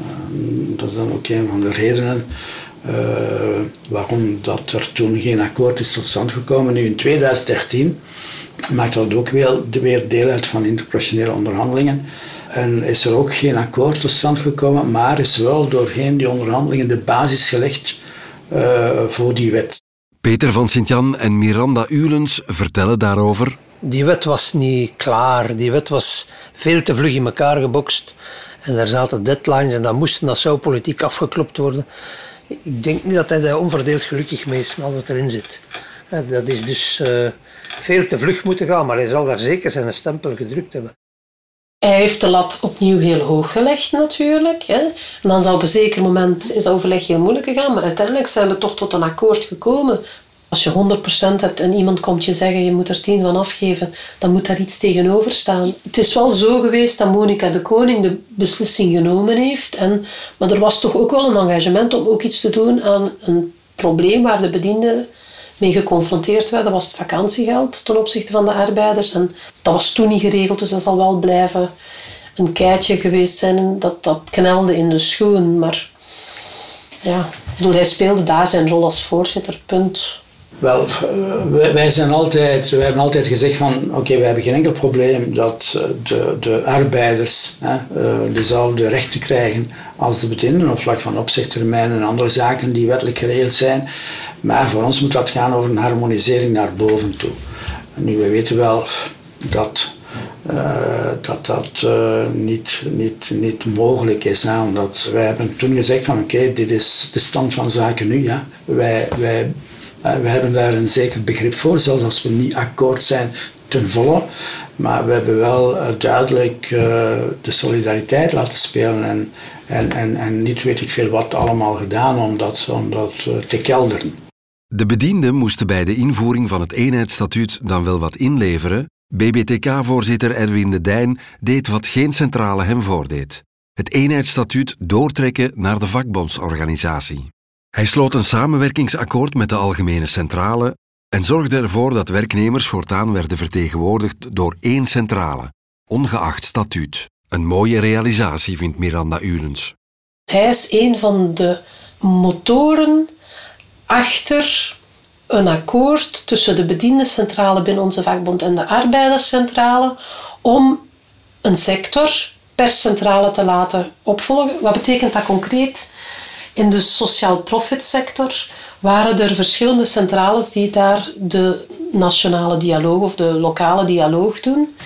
[0.77, 2.25] dat is dan ook een van de redenen
[2.91, 2.95] uh,
[3.91, 6.75] waarom dat er toen geen akkoord is tot stand gekomen.
[6.75, 7.99] Nu in 2013
[8.73, 12.05] maakt dat ook weer, weer deel uit van interprofessionele onderhandelingen.
[12.49, 16.89] En is er ook geen akkoord tot stand gekomen, maar is wel doorheen die onderhandelingen
[16.89, 17.99] de basis gelegd
[18.53, 19.81] uh, voor die wet.
[20.21, 23.57] Peter van Sint-Jan en Miranda Ulens vertellen daarover.
[23.79, 25.57] Die wet was niet klaar.
[25.57, 28.15] Die wet was veel te vlug in elkaar gebokst.
[28.63, 31.87] En daar zaten deadlines en dat moest dat zou politiek afgeklopt worden.
[32.47, 35.61] Ik denk niet dat hij daar onverdeeld gelukkig mee is met wat erin zit.
[36.29, 37.29] Dat is dus uh,
[37.61, 40.93] veel te vlug moeten gaan, maar hij zal daar zeker zijn stempel gedrukt hebben.
[41.79, 44.63] Hij heeft de lat opnieuw heel hoog gelegd natuurlijk.
[44.63, 47.75] En dan zal op een zeker moment is overleg heel moeilijk gegaan.
[47.75, 50.01] Maar uiteindelijk zijn we toch tot een akkoord gekomen.
[50.49, 53.95] Als je 100% hebt en iemand komt je zeggen je moet er 10 van afgeven,
[54.19, 55.75] dan moet daar iets tegenover staan.
[55.83, 59.77] Het is wel zo geweest dat Monica de Koning de beslissing genomen heeft.
[59.77, 60.05] En,
[60.37, 63.55] maar er was toch ook wel een engagement om ook iets te doen aan een
[63.75, 65.07] probleem waar de bedienden
[65.59, 69.15] mee geconfronteerd werden, was het vakantiegeld ten opzichte van de arbeiders.
[69.15, 69.31] En
[69.63, 71.71] dat was toen niet geregeld, dus dat zal wel blijven
[72.37, 73.79] een keitje geweest zijn.
[73.79, 75.59] Dat, dat knelde in de schoen.
[75.59, 75.91] Maar
[77.03, 80.25] ja, bedoel, hij speelde daar zijn rol als voorzitter, punt.
[80.59, 80.87] Wel,
[81.73, 85.75] wij, zijn altijd, wij hebben altijd gezegd van oké, wij hebben geen enkel probleem dat
[85.77, 91.19] eh, de, de arbeiders hè, uh, dezelfde rechten krijgen als de bedienden op vlak van
[91.19, 93.89] opzichttermijn en andere zaken die wettelijk geregeld zijn.
[94.41, 97.31] Maar voor ons moet dat gaan over een harmonisering naar boven toe.
[97.95, 98.87] Nu, we weten wel
[99.51, 99.95] dat
[101.21, 101.87] dat dat
[102.33, 104.43] niet, niet, niet mogelijk is.
[104.43, 104.61] Hè?
[104.61, 108.23] Omdat wij hebben toen gezegd van oké, dit is de stand van zaken nu.
[108.23, 108.47] Ja?
[108.65, 109.53] Wij, wij,
[110.07, 113.31] uh, wij hebben daar een zeker begrip voor, zelfs als we niet akkoord zijn
[113.69, 114.23] ten volle.
[114.77, 116.69] Maar we hebben wel duidelijk
[117.41, 119.33] de solidariteit laten spelen en,
[119.67, 123.57] en, en, en niet weet ik veel wat allemaal gedaan om dat, om dat te
[123.57, 124.15] kelderen.
[124.75, 128.87] De bedienden moesten bij de invoering van het eenheidsstatuut dan wel wat inleveren.
[129.15, 133.43] BBTK-voorzitter Erwin de Dijn deed wat geen centrale hem voordeed:
[133.73, 137.29] het eenheidsstatuut doortrekken naar de vakbondsorganisatie.
[137.77, 140.77] Hij sloot een samenwerkingsakkoord met de Algemene Centrale
[141.09, 145.53] en zorgde ervoor dat werknemers voortaan werden vertegenwoordigd door één centrale,
[145.91, 147.07] ongeacht statuut.
[147.29, 149.75] Een mooie realisatie, vindt Miranda Urens.
[150.25, 151.59] Hij is een van de
[151.99, 153.09] motoren
[153.87, 154.77] achter
[155.27, 159.97] een akkoord tussen de bediendencentrale binnen onze vakbond en de arbeiderscentrale
[160.41, 160.89] om
[161.41, 164.61] een sector per centrale te laten opvolgen.
[164.61, 165.95] Wat betekent dat concreet?
[166.57, 168.47] In de social profit sector
[168.81, 174.77] waren er verschillende centrales die daar de nationale dialoog of de lokale dialoog doen.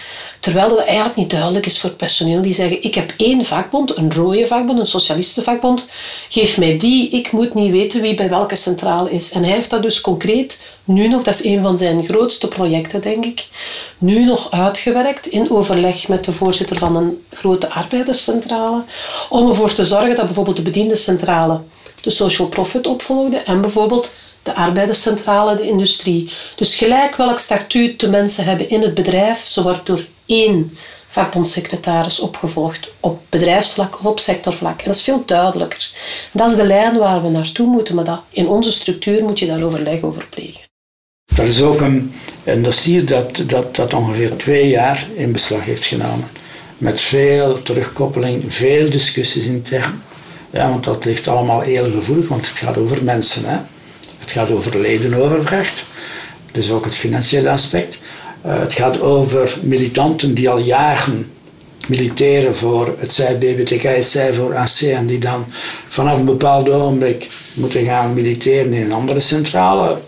[0.40, 2.42] Terwijl dat eigenlijk niet duidelijk is voor personeel.
[2.42, 5.90] Die zeggen, ik heb één vakbond, een rode vakbond, een socialistenvakbond.
[6.29, 9.33] Geef mij die, ik moet niet weten wie bij welke centrale is.
[9.33, 13.00] En hij heeft dat dus concreet nu nog, dat is een van zijn grootste projecten,
[13.00, 13.46] denk ik,
[13.98, 18.83] nu nog uitgewerkt in overleg met de voorzitter van een grote arbeiderscentrale.
[19.29, 21.61] Om ervoor te zorgen dat bijvoorbeeld de bediendencentrale
[22.03, 26.31] de social profit opvolgde en bijvoorbeeld de arbeiderscentrale, de industrie.
[26.57, 30.77] Dus gelijk welk statuut de mensen hebben in het bedrijf, zo wordt door één
[31.09, 34.79] vakbondssecretaris opgevolgd op bedrijfsvlak of op sectorvlak.
[34.79, 35.90] En dat is veel duidelijker.
[36.33, 39.47] Dat is de lijn waar we naartoe moeten, maar dat, in onze structuur moet je
[39.47, 40.61] daar overleg over plegen.
[41.35, 42.12] Dat is ook een,
[42.45, 46.29] een dossier dat, dat, dat ongeveer twee jaar in beslag heeft genomen.
[46.79, 50.03] Met veel terugkoppeling, veel discussies intern.
[50.51, 53.45] Ja, want dat ligt allemaal heel gevoelig, want het gaat over mensen.
[53.45, 53.57] Hè?
[54.19, 55.85] Het gaat over ledenoverdracht,
[56.53, 57.99] dus ook het financiële aspect.
[58.46, 61.33] Uh, het gaat over militanten die al jaren
[61.88, 65.44] militeren voor het zij BBTK, het zij voor AC en die dan
[65.88, 69.98] vanaf een bepaald ogenblik moeten gaan militeren in een andere centrale.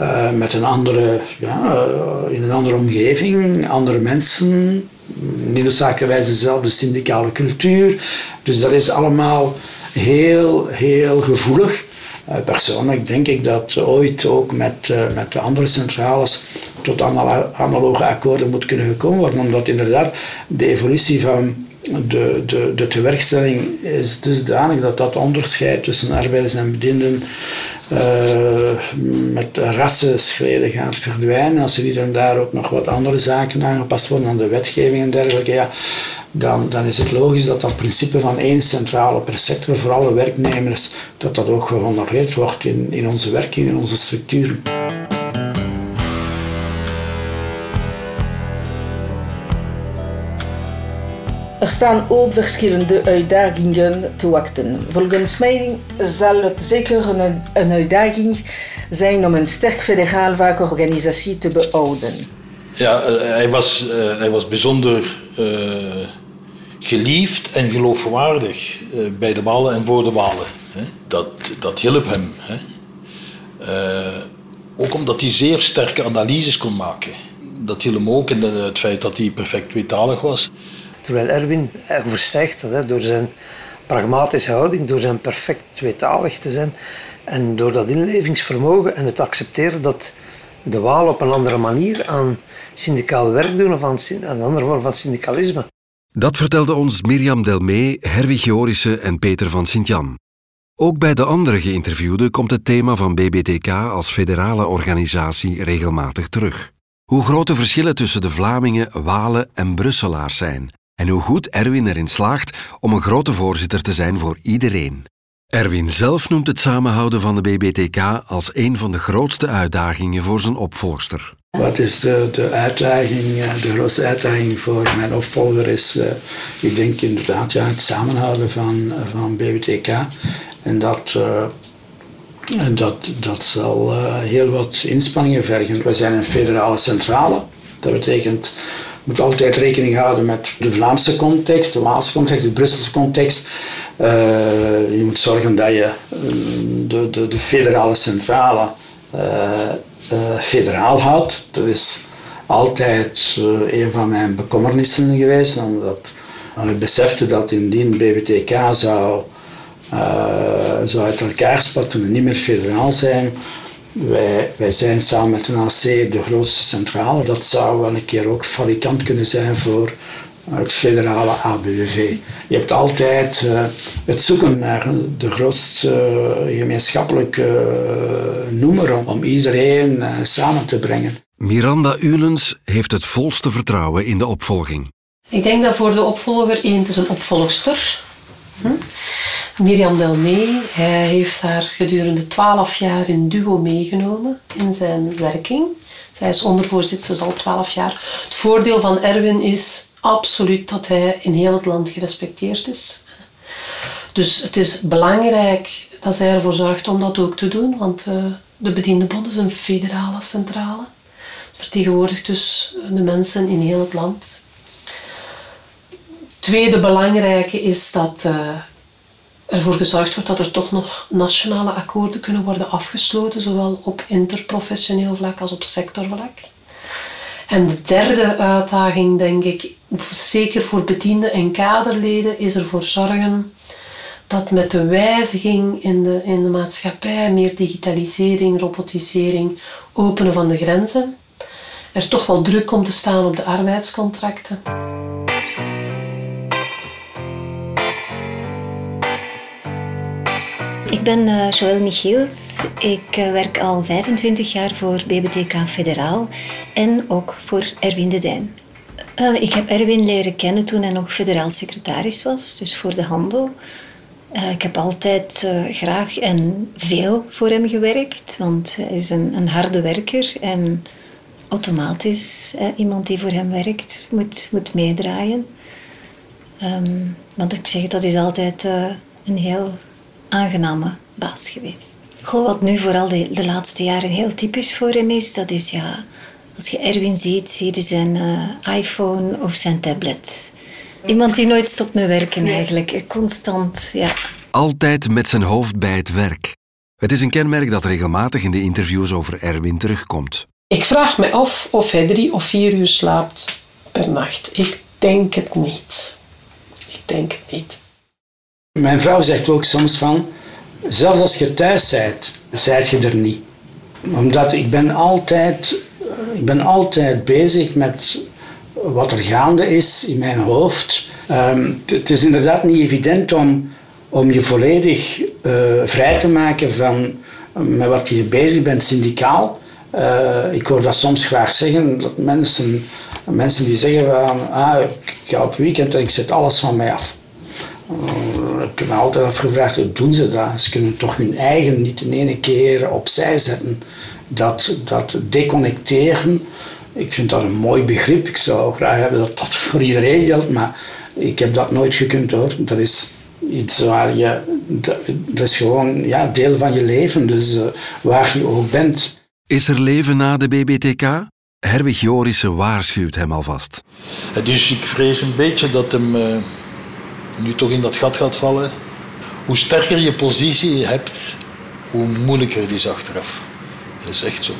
[0.00, 4.88] Uh, met een andere, ja, uh, in een andere omgeving, andere mensen,
[5.44, 8.02] niet noodzakelijkerwijs dezelfde syndicale cultuur.
[8.42, 9.56] Dus dat is allemaal
[9.92, 11.83] heel, heel gevoelig.
[12.28, 16.44] Uh, persoonlijk denk ik dat ooit ook met, uh, met de andere centrales
[16.80, 17.02] tot
[17.52, 20.14] analoge akkoorden moet kunnen gekomen worden, omdat inderdaad
[20.46, 21.66] de evolutie van
[22.08, 27.22] de, de, de tewerkstelling is dusdanig dat dat onderscheid tussen arbeiders en bedienden
[27.92, 27.98] uh,
[29.32, 31.62] met rassenschreden gaat verdwijnen.
[31.62, 35.02] Als er hier en daar ook nog wat andere zaken aangepast worden aan de wetgeving
[35.02, 35.70] en dergelijke, ja,
[36.30, 40.14] dan, dan is het logisch dat dat principe van één centrale per sector voor alle
[40.14, 44.62] werknemers, dat dat ook gehonoreerd wordt in, in onze werking, in onze structuren.
[51.64, 54.86] Er staan ook verschillende uitdagingen te wachten.
[54.90, 58.44] Volgens mij zal het zeker een, een uitdaging
[58.90, 62.12] zijn om een sterk federaal vakorganisatie te behouden.
[62.74, 63.84] Ja, hij was,
[64.18, 65.46] hij was bijzonder uh,
[66.78, 70.46] geliefd en geloofwaardig eh, bij de Walen en voor de Walen.
[71.06, 72.34] Dat, dat hielp hem.
[73.58, 74.16] Eh,
[74.76, 77.12] ook omdat hij zeer sterke analyses kon maken.
[77.58, 80.50] Dat hielp hem ook in het feit dat hij perfect tweetalig was.
[81.04, 81.70] Terwijl Erwin
[82.06, 83.28] overstijgt dat hè, door zijn
[83.86, 86.72] pragmatische houding, door zijn perfect tweetalig te zijn
[87.24, 90.12] en door dat inlevingsvermogen en het accepteren dat
[90.62, 92.38] de Waal op een andere manier aan
[92.72, 95.66] syndicaal werk doen of aan een andere vorm van syndicalisme.
[96.08, 100.18] Dat vertelde ons Mirjam Delmee, Herwig Jorissen en Peter van Sint-Jan.
[100.74, 106.72] Ook bij de andere geïnterviewden komt het thema van BBTK als federale organisatie regelmatig terug.
[107.04, 111.86] Hoe groot de verschillen tussen de Vlamingen, Walen en Brusselaars zijn en hoe goed Erwin
[111.86, 115.06] erin slaagt om een grote voorzitter te zijn voor iedereen.
[115.46, 120.40] Erwin zelf noemt het samenhouden van de BBTK als een van de grootste uitdagingen voor
[120.40, 121.34] zijn opvolgster.
[121.50, 126.04] Wat is de, de uitdaging, eh, de grootste uitdaging voor mijn opvolger is, uh,
[126.60, 129.88] ik denk inderdaad, ja, het samenhouden van, van BBTK.
[130.62, 131.46] En dat, uh,
[132.74, 135.84] dat, dat zal heel wat inspanningen vergen.
[135.84, 137.42] We zijn een federale centrale.
[137.84, 138.52] Dat betekent
[139.04, 143.48] je moet altijd rekening houden met de Vlaamse context, de Waalse context, de Brusselse context.
[144.00, 144.08] Uh,
[144.90, 145.90] je moet zorgen dat je
[146.86, 148.68] de, de, de federale centrale
[149.14, 149.20] uh,
[150.12, 151.46] uh, federaal houdt.
[151.50, 152.00] Dat is
[152.46, 153.38] altijd
[153.70, 155.56] een van mijn bekommernissen geweest.
[155.56, 156.12] Omdat
[156.68, 159.22] ik besefte dat indien BBTK zou,
[160.84, 163.32] zou uit elkaar spatten en niet meer federaal zijn,
[163.94, 167.24] wij, wij zijn samen met de AC de grootste centrale.
[167.24, 169.92] Dat zou wel een keer ook fabrikant kunnen zijn voor
[170.50, 172.14] het federale ABVV.
[172.48, 173.64] Je hebt altijd uh,
[174.04, 175.88] het zoeken naar de grootste
[176.48, 177.42] uh, gemeenschappelijke
[178.52, 181.16] uh, noemer om iedereen samen te brengen.
[181.36, 184.92] Miranda Ulens heeft het volste vertrouwen in de opvolging.
[185.28, 188.02] Ik denk dat voor de opvolger één, het is een opvolgster.
[188.60, 189.62] Hm?
[189.62, 195.66] Mirjam Delmee, hij heeft haar gedurende twaalf jaar in duo meegenomen in zijn werking.
[196.12, 198.02] Zij is ondervoorzitter al twaalf jaar.
[198.24, 203.04] Het voordeel van Erwin is absoluut dat hij in heel het land gerespecteerd is.
[204.12, 208.24] Dus het is belangrijk dat zij ervoor zorgt om dat ook te doen, want uh,
[208.56, 210.84] de Bediendenbond is een federale centrale.
[211.52, 214.42] Vertegenwoordigt dus de mensen in heel het land.
[216.44, 218.48] Tweede belangrijke is dat uh,
[219.46, 225.16] ervoor gezorgd wordt dat er toch nog nationale akkoorden kunnen worden afgesloten, zowel op interprofessioneel
[225.16, 226.38] vlak als op sectorvlak.
[227.48, 229.70] En de derde uitdaging, denk ik,
[230.10, 233.52] zeker voor bedienden en kaderleden, is ervoor zorgen
[234.26, 239.58] dat met de wijziging in de, in de maatschappij, meer digitalisering, robotisering,
[239.92, 241.16] openen van de grenzen,
[241.92, 244.62] er toch wel druk komt te staan op de arbeidscontracten.
[250.94, 252.64] Ik ben uh, Joël Michiels.
[252.78, 256.28] Ik uh, werk al 25 jaar voor BBTK Federaal
[256.74, 258.54] en ook voor Erwin de Dijn.
[259.20, 263.02] Uh, ik heb Erwin leren kennen toen hij nog federaal secretaris was, dus voor de
[263.02, 263.50] handel.
[264.52, 269.80] ik heb altijd graag en veel voor hem gewerkt, want hij is een, een harde
[269.80, 270.84] werker en
[271.48, 275.46] automatisch iemand die voor hem werkt moet, moet meedraaien.
[276.62, 278.64] Um, want ik zeg, dat is altijd
[279.24, 279.72] een heel
[280.34, 281.94] aangename baas geweest.
[282.22, 285.70] Goh, wat nu vooral de, de laatste jaren heel typisch voor hem is, dat is
[285.70, 286.04] ja,
[286.56, 290.52] als je Erwin ziet, zie je zijn uh, iPhone of zijn tablet.
[291.06, 294.12] Iemand die nooit stopt met werken eigenlijk, constant, ja.
[294.50, 296.56] Altijd met zijn hoofd bij het werk.
[296.96, 300.46] Het is een kenmerk dat regelmatig in de interviews over Erwin terugkomt.
[300.66, 303.60] Ik vraag me af of hij drie of vier uur slaapt
[303.92, 304.58] per nacht.
[304.58, 306.18] Ik denk het niet.
[306.88, 307.82] Ik denk het niet.
[308.80, 310.26] Mijn vrouw zegt ook soms van,
[310.88, 313.38] zelfs als je thuis bent, zijt je er niet.
[314.14, 318.18] Omdat ik ben altijd, eh, ik ben altijd bezig met
[318.72, 321.08] wat er gaande is in mijn hoofd.
[321.26, 323.70] Ehm, het is inderdaad niet evident om,
[324.08, 325.52] om je volledig uh,
[325.84, 327.14] vrij te maken van
[327.52, 329.58] met wat je bezig bent syndicaal.
[330.52, 332.86] Ik hoor dat soms graag zeggen, dat mensen,
[333.24, 336.92] mensen die zeggen van ah, ik ga op weekend en ik zet alles van mij
[336.92, 337.16] af.
[338.72, 340.60] Ik heb me altijd afgevraagd, hoe doen ze dat?
[340.60, 343.82] Ze kunnen toch hun eigen niet in ene keer opzij zetten.
[344.28, 346.42] Dat, dat deconnecteren,
[346.92, 348.28] ik vind dat een mooi begrip.
[348.28, 350.80] Ik zou graag hebben dat dat voor iedereen geldt, maar
[351.14, 352.52] ik heb dat nooit gekund hoor.
[352.58, 353.08] Dat is
[353.50, 354.38] iets waar je,
[355.26, 357.62] dat is gewoon ja, deel van je leven, dus uh,
[358.00, 359.22] waar je ook bent.
[359.46, 361.26] Is er leven na de BBTK?
[361.58, 363.82] Herwig Jorissen waarschuwt hem alvast.
[364.44, 366.16] Dus ik vrees een beetje dat hem...
[366.16, 366.36] Uh
[367.38, 368.70] nu toch in dat gat gaat vallen.
[369.46, 371.36] Hoe sterker je positie hebt,
[371.90, 373.40] hoe moeilijker het is achteraf.
[374.00, 374.52] Dat is echt zo.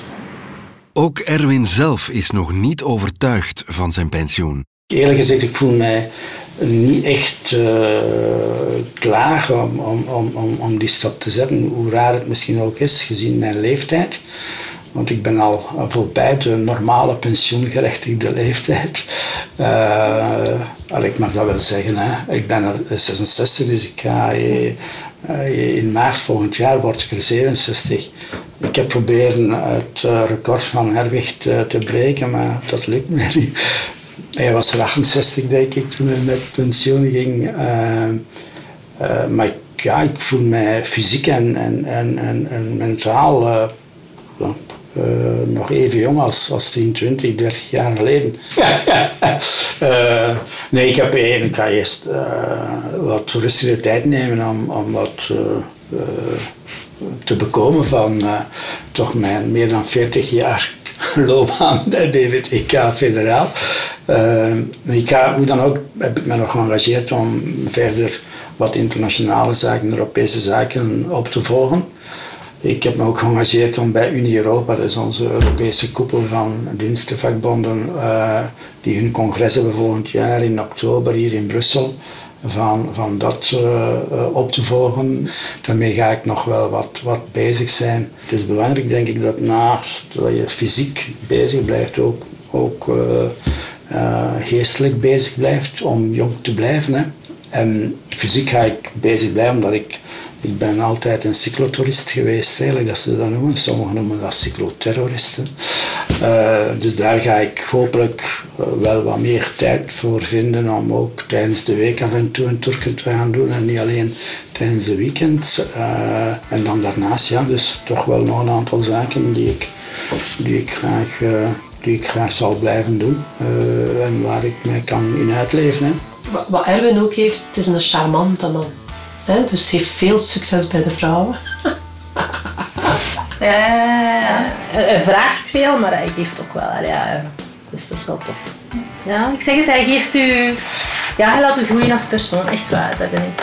[0.93, 4.65] Ook Erwin zelf is nog niet overtuigd van zijn pensioen.
[4.87, 6.11] Eerlijk gezegd, ik voel mij
[6.59, 7.99] niet echt uh,
[8.95, 11.69] klaar om, om, om, om die stap te zetten.
[11.69, 14.21] Hoe raar het misschien ook is, gezien mijn leeftijd.
[14.95, 19.05] Want ik ben al voorbij de normale pensioengerechtigde leeftijd.
[19.61, 21.97] Uh, ik mag dat wel zeggen.
[21.97, 22.33] Hè.
[22.35, 27.23] Ik ben er 66, dus ik ga uh, in maart volgend jaar word ik er
[27.23, 28.09] 67.
[28.59, 33.59] Ik heb proberen het record van Herwig te breken, maar dat lukt me niet.
[34.35, 37.51] Hij was er 68, denk ik, toen hij met pensioen ging.
[39.29, 43.71] Maar ja, ik voel mij fysiek en, en, en, en, mentaal
[45.45, 48.37] nog even jong als, als 10, 20, 30 jaar geleden.
[50.71, 52.09] nee, ik, heb, ik ga eerst
[53.01, 55.31] wat rustige tijd nemen om, om wat
[57.25, 58.23] te bekomen van
[58.93, 60.75] toch mijn meer dan 40 jaar
[61.27, 63.51] loopbaan bij DWTK federaal.
[64.83, 68.21] Ik ga, hoe dan ook heb ik me nog geëngageerd om verder
[68.57, 71.85] wat internationale zaken, Europese zaken op te volgen.
[72.65, 76.69] Ik heb me ook geëngageerd om bij Unie Europa, dat is onze Europese koepel van
[76.77, 78.41] dienstenvakbonden, uh,
[78.81, 81.95] die hun congres hebben volgend jaar in oktober hier in Brussel,
[82.45, 83.91] van, van dat uh,
[84.33, 85.29] op te volgen.
[85.61, 88.11] Daarmee ga ik nog wel wat, wat bezig zijn.
[88.15, 92.91] Het is belangrijk, denk ik, dat naast dat je fysiek bezig blijft, ook, ook
[94.43, 97.15] geestelijk bezig blijft om jong te blijven.
[97.51, 99.99] En fysiek ga ik bezig blijven omdat ik,
[100.45, 103.57] ik ben altijd een cyclotourist geweest, eigenlijk, dat ze dat noemen.
[103.57, 105.49] Sommigen noemen dat cycloterroristen.
[106.23, 108.43] Uh, dus daar ga ik hopelijk
[108.81, 112.59] wel wat meer tijd voor vinden om ook tijdens de week af en toe een
[112.59, 114.15] toerken te gaan doen en niet alleen
[114.53, 115.67] tijdens de weekend.
[115.77, 119.69] Uh, en dan daarnaast, ja, dus toch wel nog een aantal zaken die ik,
[120.37, 121.23] die ik graag
[121.81, 123.25] die ik graag zal blijven doen
[124.03, 125.87] en waar ik mij kan in uitleven.
[125.87, 125.93] Hè.
[126.49, 128.84] Wat Erwin ook heeft, het is een charmante man.
[129.27, 129.45] Hè?
[129.51, 131.37] Dus heeft veel succes bij de vrouwen.
[133.41, 136.83] ja, hij vraagt veel, maar hij geeft ook wel.
[136.83, 137.23] Ja,
[137.71, 138.37] dus dat is wel tof.
[139.03, 140.55] Ja, ik zeg het, hij geeft u...
[141.17, 142.99] Ja, hij laat u groeien als persoon, echt waar.
[142.99, 143.43] Daar ben ik,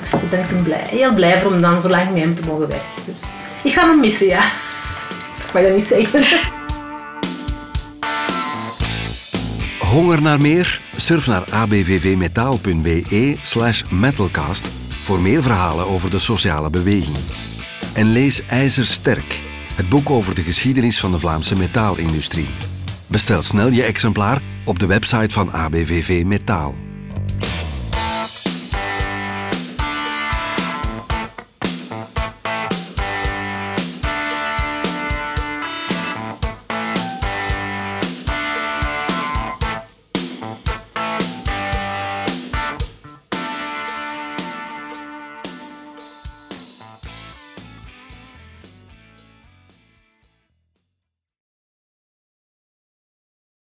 [0.00, 2.42] dus daar ben ik blij, heel blij voor om dan zo lang met hem te
[2.46, 3.04] mogen werken.
[3.04, 3.24] Dus
[3.62, 4.44] ik ga hem missen, ja.
[5.46, 6.24] Ik mag dat niet zeggen.
[9.78, 10.80] Honger naar meer?
[10.96, 14.70] Surf naar abvvmetaal.be slash metalcast
[15.06, 17.16] voor meer verhalen over de sociale beweging.
[17.94, 19.42] En lees IJzersterk,
[19.74, 22.48] het boek over de geschiedenis van de Vlaamse metaalindustrie.
[23.06, 26.85] Bestel snel je exemplaar op de website van ABVV Metaal.